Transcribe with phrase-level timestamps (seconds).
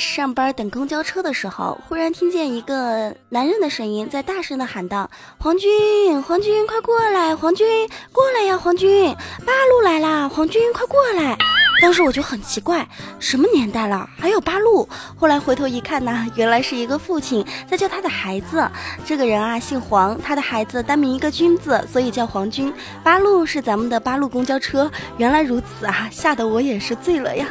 [0.00, 7.36] 上班等公交车的时候，忽然听见一个男人的声音在大声的喊道：“皇军，皇军，快过来！
[7.36, 8.56] 皇军，过来呀！
[8.56, 9.14] 皇军，
[9.44, 10.28] 八路来啦！
[10.28, 11.36] 皇军，快过来！”
[11.82, 12.86] 当时我就很奇怪，
[13.18, 14.86] 什么年代了还有八路？
[15.18, 18.66] 后来回头一看呢，原来是一个父亲在叫他的孩子。
[19.04, 22.72] 这个人啊姓黄，他的孩子单名一个军字，所以叫黄军。
[23.02, 27.46] 八路是咱们的八路公交车，原来如此啊，吓得我也是醉了呀。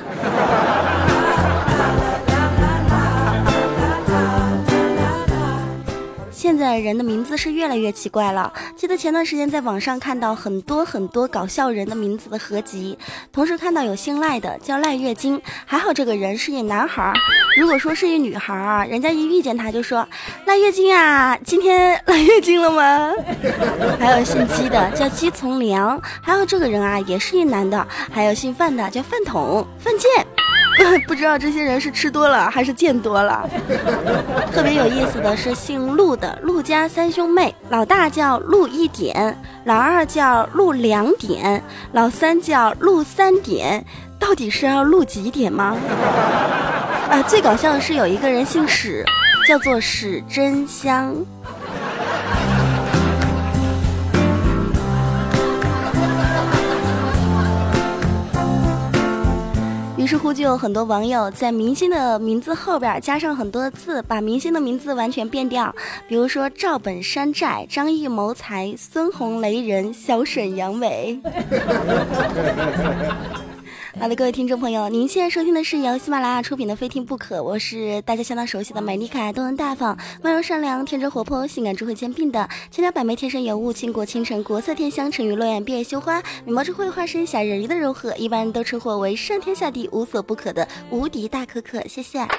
[6.50, 8.52] 现在人的名字是越来越奇怪了。
[8.75, 12.97] 记得前段时间在网上看到很多很多搞笑人的名字的合集，
[13.31, 17.14] 同时看到有姓赖的叫赖月经，还好这个人是一男孩儿。
[17.55, 20.09] 如果说是一女孩儿，人家一遇见他就说
[20.47, 23.14] 赖月经啊，今天来月经了吗？
[24.02, 30.39] 还有姓姬的叫姬从良，还有这个人啊也是一男的，还有姓范的叫饭桶范建。
[31.08, 33.47] 不知道这些人是吃多了还是见多了。
[34.52, 43.86] 特别有意思的是，姓陆的陆家三兄妹，老大叫陆一点，老二叫陆两点，老三叫陆三点，
[44.19, 45.75] 到底是要录几点吗？
[47.09, 49.03] 啊， 最搞笑的是有一个人姓史，
[49.47, 51.16] 叫做史真香。
[60.09, 65.71] 知乎，就有很多网友在明星的名字后边加上很多字，把明星的名字完全变掉。
[66.07, 71.19] 比如说赵本山寨、张艺谋才、孙红雷人、小沈阳伟。
[73.98, 91.82] 好的，各位听众朋友，您现在收听的是由喜马拉雅出品的《非听不可》，我是大家相当熟悉的美丽可爱、动人大方、温柔善良、天真活泼、性感智慧兼并的千娇百媚、天生尤物、倾国倾城、国色天香、沉鱼落雁、闭月羞花、美貌智慧、化身侠、人鱼的柔和，一般都称呼为上天下地无所不可的无敌大可可。
[91.88, 92.20] 谢谢。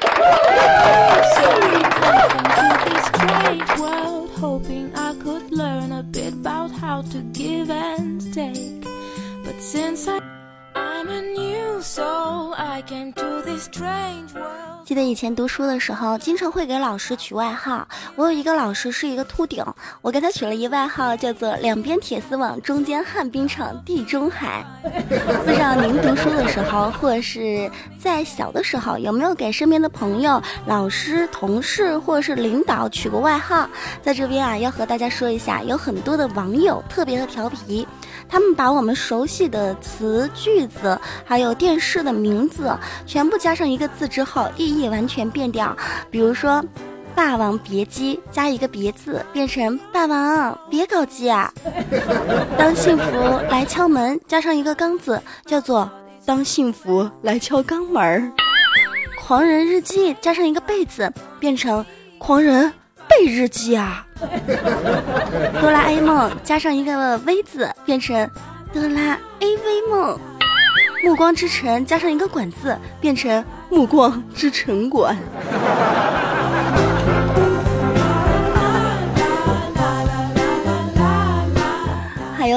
[14.85, 17.87] 记得以前读书的时候，经常会给老师取外号。
[18.17, 19.65] 我有一个老师是一个秃顶，
[20.01, 24.65] 我给他取了一外号，叫做“两边铁丝网，中间旱冰场，地中海”。
[24.83, 33.69] 不知道您读书的时候，或者是在小的时候，有没有给身边的朋友、老师、同事或者是领导取过外号？
[34.03, 37.87] 在这边啊，要和大家说一下，有很多的网友特别的调皮。
[38.31, 42.73] 他们把我们熟悉的词句子，还有电视的名字，
[43.05, 45.77] 全部加上一个字之后，意义完全变掉。
[46.11, 46.63] 比如说，
[47.13, 51.53] 《霸王别姬》加一个别字，变成“霸王别搞基啊”。
[52.57, 53.13] 当幸福
[53.51, 55.91] 来敲门，加上一个刚字，叫做
[56.25, 58.33] “当幸福来敲肛门儿”。
[59.21, 61.85] 狂人日记加上一个被字，变成
[62.19, 62.73] “狂人
[63.09, 64.07] 被日记啊”。
[65.61, 68.31] 哆啦 A 梦加上一个 V 字，变成
[68.73, 70.19] 哆啦 A V 梦；
[71.03, 75.17] 暮光之城加上一个管字，变成暮光之城管。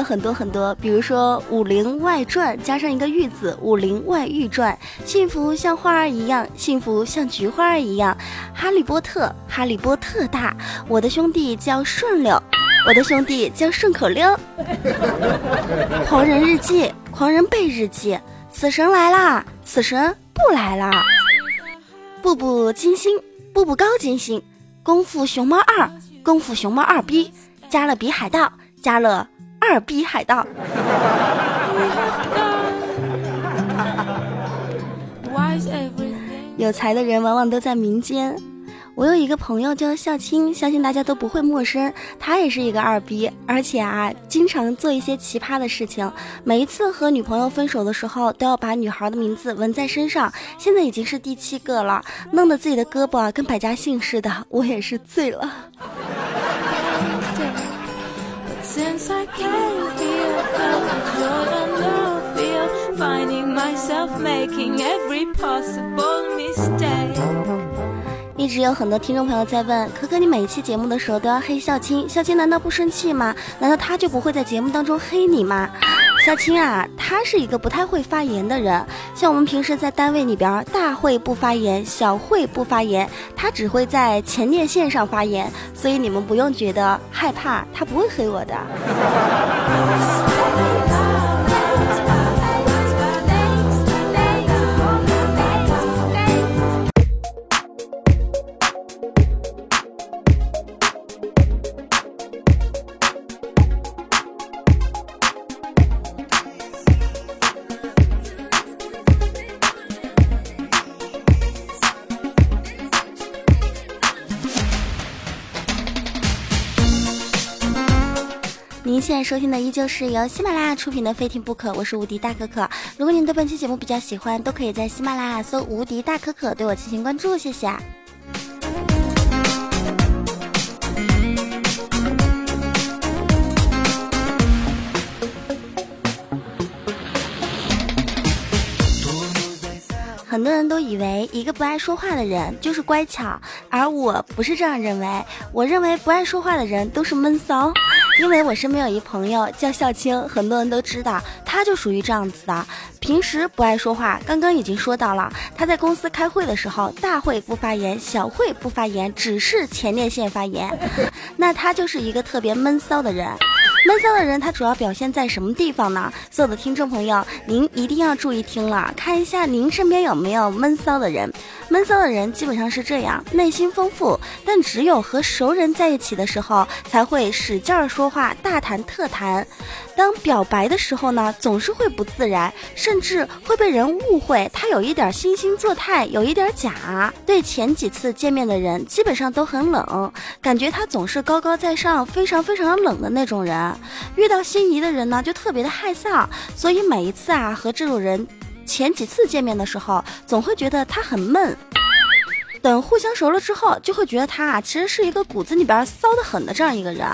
[0.04, 4.78] 很多很多，比如说《武林外传》加上一个玉字，《武林外玉传》；
[5.08, 8.16] 幸福像花儿一样，幸福像菊花儿一样；
[8.54, 10.54] 哈利波特，哈利波特大；
[10.88, 12.42] 我的兄弟叫顺溜，
[12.88, 14.36] 我的兄弟叫顺口溜；
[16.06, 18.18] 狂人日记，狂人背日记；
[18.52, 20.92] 死神来啦，死神不来啦；
[22.22, 23.18] 步步惊心，
[23.54, 24.42] 步步高惊心；
[24.84, 25.90] 功夫熊猫二，
[26.24, 27.32] 功夫熊猫二逼，
[27.70, 28.52] 加勒比海盗，
[28.82, 29.26] 加勒。
[29.66, 30.46] 二逼海盗，
[36.58, 38.36] 有才的人往往都在民间。
[38.96, 41.92] 我有一个朋友叫笑青，相信大家都不会陌生。
[42.20, 46.12] 他也是一个二逼，而且啊，经常做一些奇葩的事情。
[46.44, 50.32] 每一次和女朋友分手的时候，都要把女孩的名字纹在身上。
[50.60, 54.46] 现在已经是第七个了，弄得自己的胳膊啊跟百家姓似的。
[54.50, 55.50] 我也是醉了。
[58.74, 61.96] Since I came here, felt the joy and the
[62.36, 62.66] fear,
[62.98, 67.14] finding myself making every possible mistake.
[68.36, 73.36] 一直有很多听众朋友在问可可，你每一期节目的时候都要黑孝青，孝青难道不生气吗？
[73.60, 75.70] 难道他就不会在节目当中黑你吗？
[76.24, 78.82] 小青啊，他是一个不太会发言的人，
[79.14, 88.56] 像我们平时在单位里边，大会不发言，小会不发言，他只会在前列腺上发言，所以你们不用觉得害怕，他不会黑我的。
[119.04, 122.70] 现在收听的依旧是由喜马拉雅出品的《非听不可》，我是无敌大可可。
[122.98, 127.70] 如果您对本期节目比较喜欢，都可以在喜马拉雅搜“无敌大可可”对我进行关注，谢谢。
[140.26, 143.38] 很多人都以为一个不爱说话的人就是乖巧，
[143.70, 145.26] 而我不是这样认为。
[145.52, 147.72] 我认为不爱说话的人都是闷骚，
[148.20, 152.66] 因为我身边有一朋友叫笑青，很多人都知道，他就属于这样子的。
[153.00, 160.70] 平时不爱说话，刚刚已经说到了，他在公司开会的时候，大会不发言，小会不发言，只是前列腺发言，
[161.36, 163.28] 那他就是一个特别闷骚的人。
[163.86, 166.12] 闷骚的人，他主要表现在什么地方呢？
[166.32, 171.32] 所有的听众朋友，您一定要注意听了，看一下您身边有没有闷骚的人。
[171.68, 179.46] 闷骚的人基本上是这样，内心丰富，但只有和熟人在一起的时候，才会使劲儿说话，大谈特谈。
[179.96, 187.14] 当表白的时候呢，总是会不自然，甚至会被人误会他有一点惺惺作态，有一点假。
[187.26, 190.12] 对前几次见面的人，基本上都很冷，
[190.42, 193.76] 感觉他总是高高在上，非常非常冷的那种人。
[194.16, 198.28] 遇到心仪的人呢，就特别的害臊，所以每一次啊和这种人
[198.66, 201.56] 前几次见面的时候，总会觉得他很闷。
[202.64, 207.06] 等互相熟了之后，就会觉得他啊其实是一个骨子里边骚得很的这样一个人。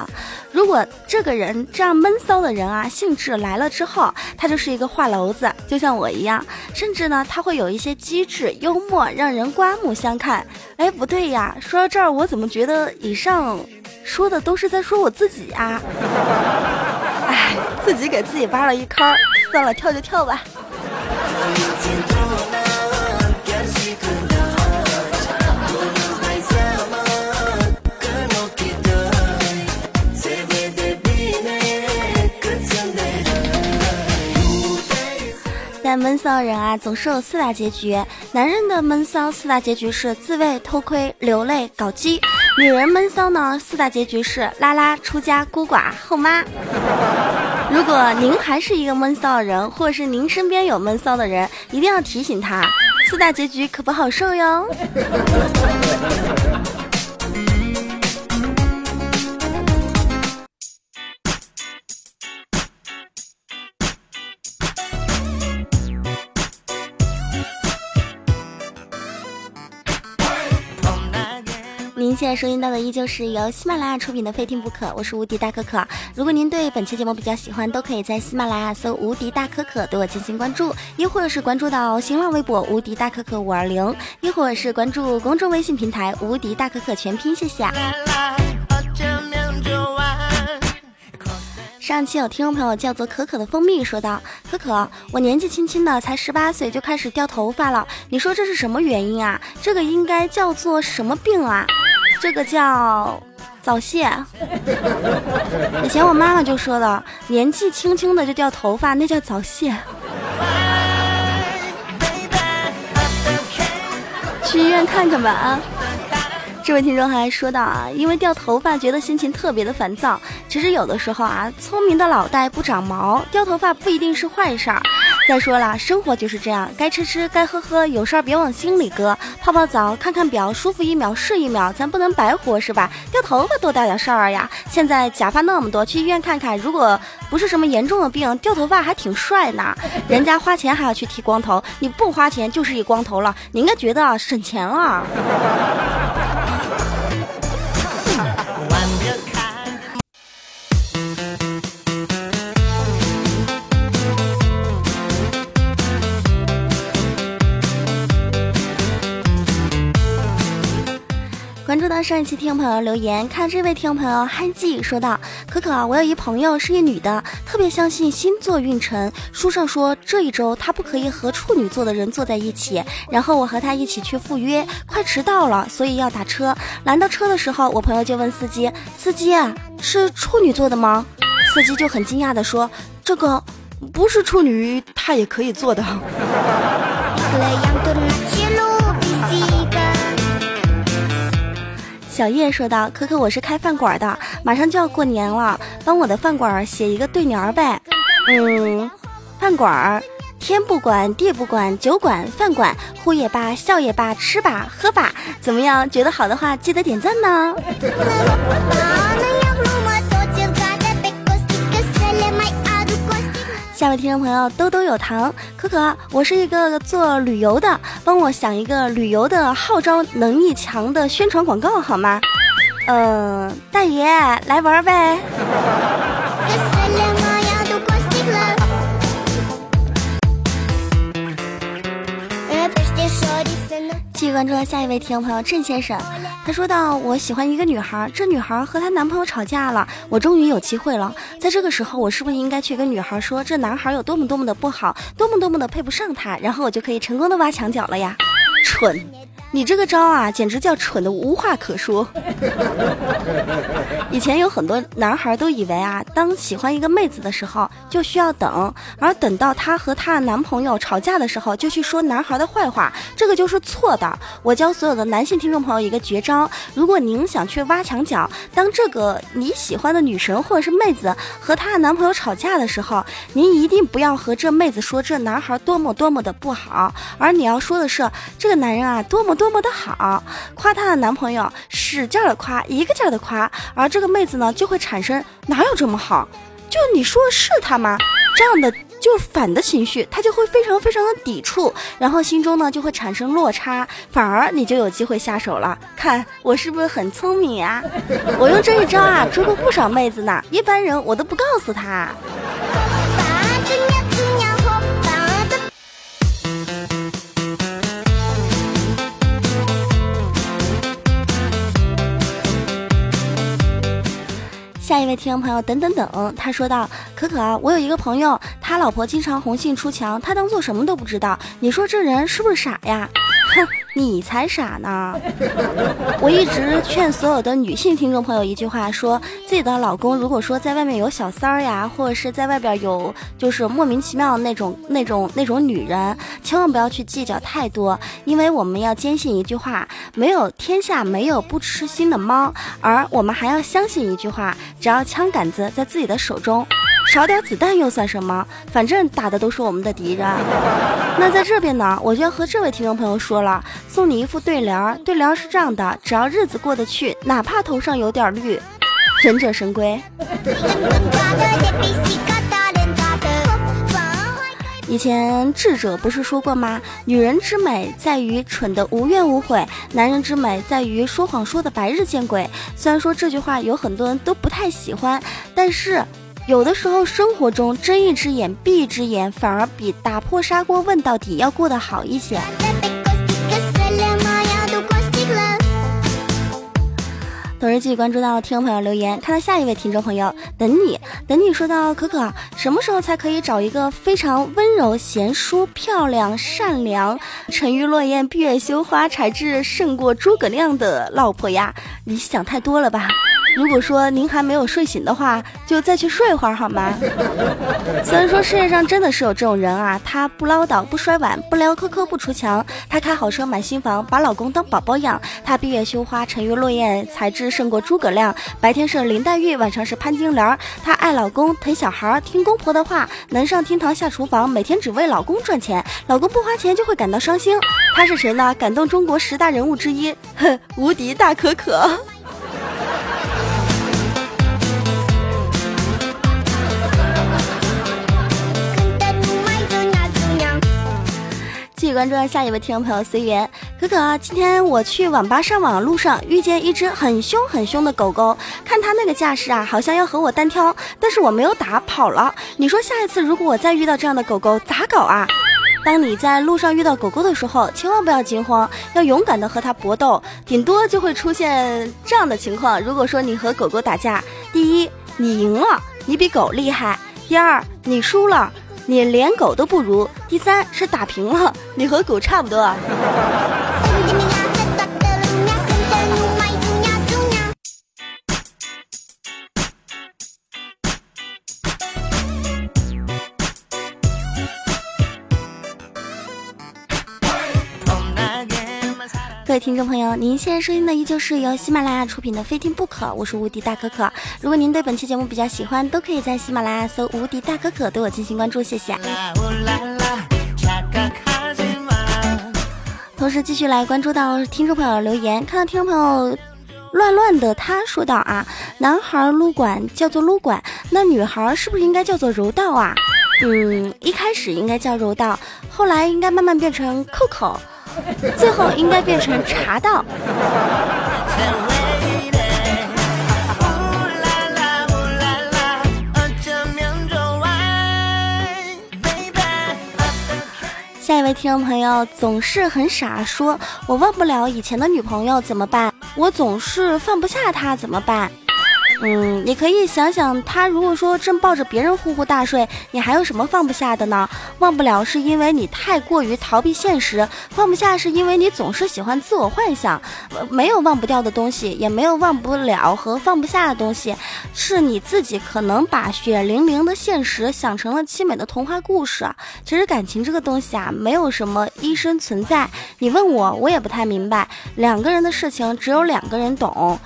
[0.52, 6.46] 如果这个人这样闷骚的人啊兴致来了之后，他就是一个话痨子，就像我一样。
[6.76, 10.46] 甚至呢，他会有一些机智幽默，让人刮目相看。
[10.78, 13.60] 哎，不对呀，说到这儿，我怎么觉得以上
[14.04, 15.82] 说的都是在说我自己啊？
[17.28, 19.16] 哎，自己给自己挖了一坑，
[19.52, 20.44] 算了，跳就跳吧。
[35.90, 38.00] 但闷骚人啊，总是有四大结局。
[38.32, 42.20] 男人的闷骚四大结局是自慰、偷窥、流泪、搞基；
[42.60, 46.44] 女人闷骚呢，四大结局是拉拉、出家、孤寡、后妈。
[47.72, 52.64] 如果您还是一个闷骚的人，或者是您身边有闷骚的人，一定要提醒他，
[53.10, 54.70] 四大结局可不好受哟。
[72.20, 75.88] 现在收听到的依旧是由喜马拉雅出品的《非听不可》，我是无敌大可可。
[76.14, 87.34] 如果您对本期节目比较喜欢，都可以在喜马拉雅搜“无敌大可可”对我进行关注，亦或是关注到新浪微博“无敌大可可五二零”，亦或是关注公众微信平台“无敌大可可全拼”。
[87.38, 87.66] 谢谢。
[91.80, 94.22] 上期有听众朋友叫做可可的蜂蜜说道
[94.52, 99.40] ：“可可，我年纪轻轻的，才十八岁就开始掉头发了，你说这是什么原因啊？
[99.62, 101.66] 这个应该叫做什么病啊？”
[102.20, 103.22] 这个叫
[103.62, 104.12] 早泄。
[105.84, 109.76] 以前我妈妈就说的，年纪轻轻的就掉头发，那叫早泄。
[114.44, 115.60] 去医院看看吧啊！
[116.64, 120.20] 这位听众还说到啊，因为掉头发觉得心情特别的烦躁。
[120.48, 124.82] 其实有的时候啊，聪明的脑袋不长毛，掉头发不一定是坏事儿。
[125.30, 129.16] 再说了，生活就是这样，该吃吃，该喝喝，有事儿别往心里搁。
[129.40, 132.90] 泡泡澡，看看表，舒服一秒是一秒，咱不能白活是吧？
[133.12, 134.50] 掉头发多大点事儿呀！
[134.72, 139.76] 现在假发那么多，去医院看看，如果不是什么严重的病，掉头发还挺帅呢。
[140.08, 145.06] 人家花钱还要去剃光头，你不花钱就是一光头了，你应该觉得省钱了。
[161.90, 165.20] 到上一期听朋友留言，看这位听朋友憨记说道
[165.50, 169.12] ：“可可，我有一朋友是一女的，特别相信星座运程。
[169.34, 172.82] 书上说这一周她不可以和处女座的人坐在一起。
[173.10, 176.56] 然后我和她一起去赴约，快迟到了，所以要打车。
[176.84, 179.34] 拦到车的时候，我朋友就问司机：司机
[179.82, 181.04] 是处女座的吗？
[181.54, 182.70] 司机就很惊讶的说：
[183.04, 183.44] 这个
[183.92, 185.84] 不是处女， 她也可以坐的。
[192.20, 197.82] ”小叶说道：“可可，我是开饭馆的，马上就要过年了，帮我的饭馆写一个对联呗。
[198.28, 198.92] 嗯，
[199.40, 200.04] 饭馆儿，
[200.38, 205.90] 天不管地不管，酒馆饭馆，呼也罢，笑也罢，吃吧喝吧，怎么样？
[205.90, 207.56] 觉得好的话，记得点赞呢。”
[213.98, 222.22] 听众朋友兜兜有糖，可可，我是一个做旅游的，帮我想一个旅游的号召能力强的宣传广告好吗？
[222.88, 224.06] 嗯，大爷
[224.46, 225.18] 来玩呗。
[234.30, 236.00] 续关注下一位听众朋友郑先生，
[236.46, 241.12] 他说到：“我喜欢一个女孩，这女孩和她男朋友吵架了，我终于有机会了。
[241.40, 248.16] 在这个时候，我是不是应该去跟女孩说这男孩有多么多么的不好，多么多么的配不上她，然后我就可以成功的挖墙脚了呀？
[248.64, 249.04] 蠢！”
[249.52, 252.08] 你这个招啊，简直叫蠢的无话可说。
[254.12, 264.20] 以前有很多男孩都以为啊，当喜欢一个妹子的时候，就需要等，而等到她和她的男朋友吵架的时候，就去说男孩的坏话，这个就是错的。
[264.44, 273.04] 我教所有的男性听众朋友一个绝招：如果您想去挖墙脚，当这个你喜欢的女神或者是妹子和她的男朋友吵架的时候，
[273.34, 279.39] 您一定不要和这妹子说这男孩多么多么的不好，而你要说的是这个男人啊，多么。
[279.40, 280.22] 多么的好，
[280.54, 286.28] 夸她的男朋友，使劲的夸，一个劲儿的夸，而这个妹子呢，就会产生哪有这么好？
[286.70, 287.98] 就你说是他吗？
[288.36, 295.78] 这样的就反的情绪，她就会非常非常的抵触，然后心中呢就会产生落差，反而你就有机会下手了。
[295.96, 297.82] 看我是不是很聪明呀？
[298.38, 302.10] 我用这一招啊，追过不少妹子呢，一般人我都不告诉她。
[315.02, 321.38] 一位听众朋友，等等等，他说道：“可可，我有一个朋友，他老婆经常红杏出墙，他当做什么都不知道。
[321.60, 323.10] 你说这人是不是傻呀？”
[323.94, 325.20] 你才傻呢！
[326.22, 346.66] 我一直劝所有的女性听众朋友一句话：说自己的老公如果说在外面有小三儿呀，或者是在外边有就是莫名其妙的那种那种那种女人，千万不要去计较太多，因为我们要坚信一句话：没有天下没有不吃腥的猫，而我们还要相信一句话：只要枪杆子在自己的手中。
[347.12, 348.46] 少点子弹又算什么？
[348.72, 350.28] 反正打的都是我们的敌人。
[351.18, 354.96] 那在这边呢，我就要和这位听众朋友说了，送你一副对联儿。
[355.04, 358.60] 对联儿是这样的：只要日子过得去，哪怕头上有点绿，
[359.24, 360.00] 忍者神龟。
[364.88, 366.80] 以前智者不是说过吗？
[367.06, 372.48] 女人之美在于蠢的无怨无悔，男人之美在于说谎说的白日见鬼。
[372.76, 375.20] 虽然说这句话有很多人都不太喜欢，
[375.56, 376.06] 但是。
[376.50, 382.42] 有的时候，生活中睁一只眼闭一只眼，反而比打破砂锅问到底要过得好一些。
[387.60, 401.76] 董事记关注到听众朋友留言，看到下一位听众朋友，等你等你说到可可，什么时候才可以找一个非常温柔贤淑、漂亮善良、沉鱼落雁、闭月羞花、才智胜过诸葛亮的老婆呀？
[402.06, 403.08] 你想太多了吧？
[403.60, 406.94] 如果说您还没有睡醒的话，就再去睡会儿好吗？
[408.06, 427.60] 虽然说世界上真的是有这种人啊，她不唠叨，不摔碗，不聊磕磕，不出墙，她开好车买新房，把老公当宝宝养，她闭月羞花，沉鱼落雁，才智胜过诸葛亮，白天是林黛玉，晚上是潘金莲，她爱老公，疼小孩，听公婆的话，能上厅堂下厨房，每天只为老公赚钱，老公不花钱就会感到伤心。
[427.94, 428.56] 她是谁呢？
[428.56, 431.90] 感动中国十大人物之一，哼， 无敌大可可。
[441.80, 452.36] 继续关注下一位听众朋友随缘可可，今天我去网吧上网路上遇见一只很凶很凶的狗狗，看它那个架势啊，好像要和我单挑，但是我没有打跑了。
[452.58, 455.26] 你说下一次如果我再遇到这样的狗狗咋搞啊？
[455.86, 462.82] 当你在路上遇到狗狗的时候，千万不要惊慌，要勇敢的和它搏斗，顶多就会出现这样的情况。
[462.82, 464.22] 如果说你和狗狗打架，
[464.52, 468.52] 第一，你赢了，你比狗厉害；第二，你输了，
[468.90, 472.74] 你连狗都不如；第三是打平了，你和狗差不多。
[489.50, 494.08] 各位听众朋友，您现在收听的依旧是由喜马拉雅出品的《非听不可》，我是无敌大可可。
[494.42, 498.96] 如果您对本期节目比较喜欢，都可以在喜马拉雅搜“无敌大可可”对我进行关注，谢谢。
[503.18, 506.38] 同时继续来关注到听众朋友的留言，看到听众朋友
[506.92, 508.46] 乱乱的他说道啊，
[508.78, 512.94] 男孩撸管叫做撸管，那女孩是不是应该叫做柔道啊？
[513.42, 515.40] 嗯，一开始应该叫柔道，
[515.72, 517.60] 后来应该慢慢变成扣扣。
[518.38, 520.04] 最后应该变成茶道。
[531.00, 535.92] 下一位听众朋友总是很傻，说我忘不了以前的女朋友怎么办？
[536.16, 538.30] 我总是放不下她怎么办？
[539.02, 544.30] 嗯，你可以想想，他如果说正抱着别人呼呼大睡，你还有什么放不下的呢？
[544.60, 550.02] 忘不了是因为你太过于逃避现实，放不下是因为你总是喜欢自我幻想。
[550.50, 554.14] 没有忘不掉的东西，也没有忘不了和放不下的东西，
[554.54, 559.26] 是你自己可能把血淋淋的现实想成了凄美的童话故事。
[559.64, 562.70] 其实感情这个东西啊，没有什么医生存在。
[562.98, 564.46] 你问我，我也不太明白。
[564.76, 567.00] 两个人的事情，只有两个人懂。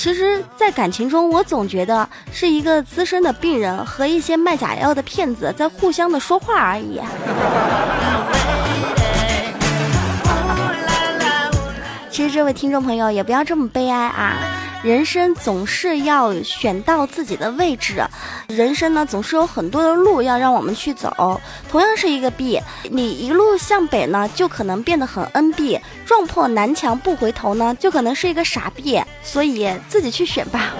[0.00, 6.98] 其实，在感情中，我总觉得是一个资深的病人和一些卖假药的骗子在互相的说话而已。
[12.10, 14.38] 其实，这位听众朋友也不要这么悲哀啊。
[14.82, 18.02] 人生总是要选到自己的位置，
[18.48, 21.38] 人生呢总是有很多的路要让我们去走。
[21.68, 22.58] 同样是一个 B，
[22.90, 28.98] 你一路向北呢，就可能变得很 NB；撞破南墙不回头呢，就可能是一个傻逼。
[29.22, 30.72] 所以自己去选吧。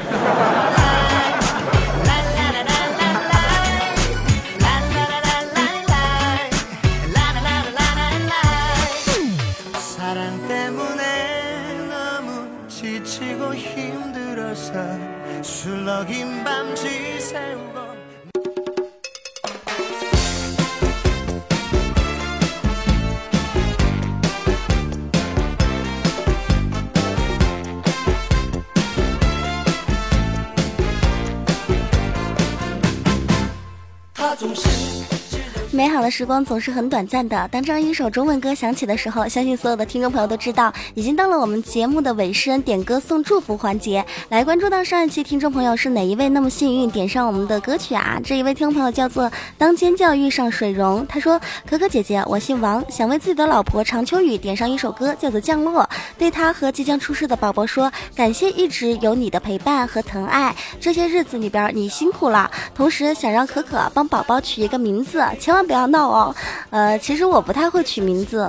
[35.72, 37.48] 美好的时光总是很短暂的。
[37.52, 44.04] 当这样一首中文歌响起的时候，相信所有的听众朋友都知道，已经到了我们节目的尾声，点歌送祝福环节。
[44.30, 48.20] 来关注到上一期听众朋友是哪一位那么幸运点上我们的歌曲啊？
[48.24, 55.83] 这一位听众朋友叫做当尖叫遇上水溶，他说：“可可姐姐，我姓王，想为自己的老婆常秋雨点上一首歌，叫做《降落》，
[56.18, 62.50] 对他和即将出世的宝宝说，感谢一直有你的陪伴和疼爱，这些日子里边你辛苦了。
[62.74, 66.35] 同时想让可可帮宝宝取一个名字，千万。”不要闹哦，
[66.70, 68.49] 呃，其实我不太会取名字。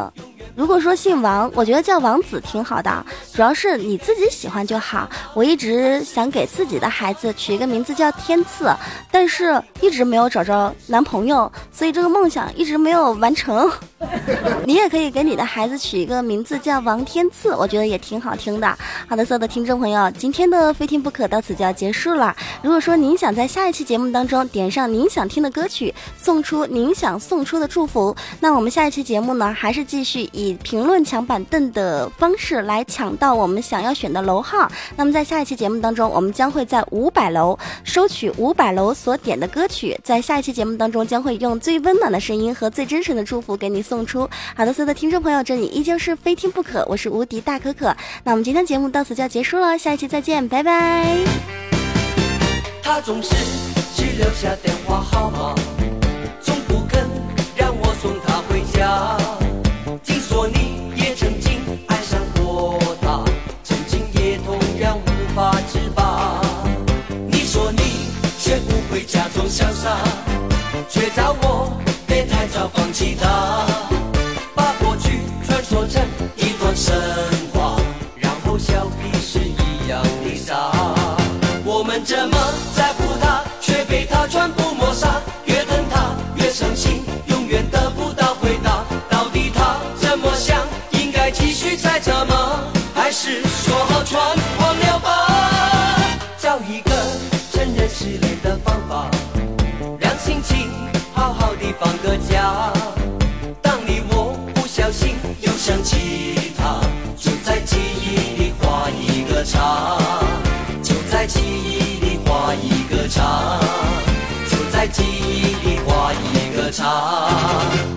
[0.55, 5.09] 如果说姓王，我觉得叫王子挺好的，主要是你自己喜欢就好。
[5.33, 8.69] 我一直想给自己的孩子取一个名字叫天赐，
[9.11, 13.71] 但是一直没有找着男朋友，所以这个梦想一直没有完成。
[14.65, 18.77] 你也可以给你的孩子取一个名字叫王天赐，我觉得也挺好听的。
[19.07, 22.35] 好的，所有的听众朋友，今天的非听不可到此就要结束了。
[22.61, 34.71] 如果说您想在下一期节目当中点上您想听的歌曲，送出您想送出的祝福，那我们下一期节目呢，还是继续以评论抢板凳的方式来抢到我们想要选的楼号。
[34.95, 43.81] 那么在下一期节目当中，我们将会在五百楼收取五百楼所点的歌曲，在下一期节目当中将会用最温暖的声音和最真诚的祝福给你。
[43.81, 47.93] 送出好的，所有的听众朋友，这里依旧是非听不可，我是无敌大可可。
[48.23, 51.17] 那我们今天节目到此就要结束了，下一期再见，拜拜。
[52.81, 53.29] 他总是
[53.95, 55.55] 只留下电话号码，
[69.51, 69.97] 潇洒，
[70.87, 73.65] 却叫我别太早放弃他。
[74.55, 76.01] 把过去传说成
[76.37, 76.95] 一段神
[77.53, 77.75] 话，
[78.15, 80.71] 然后笑彼是一样的傻。
[81.65, 82.37] 我们这么
[82.77, 85.21] 在乎他，却被他全部抹杀。
[85.43, 87.00] 越疼他越伤心，
[113.11, 113.59] 场
[114.49, 117.90] 就在记忆里画一个叉。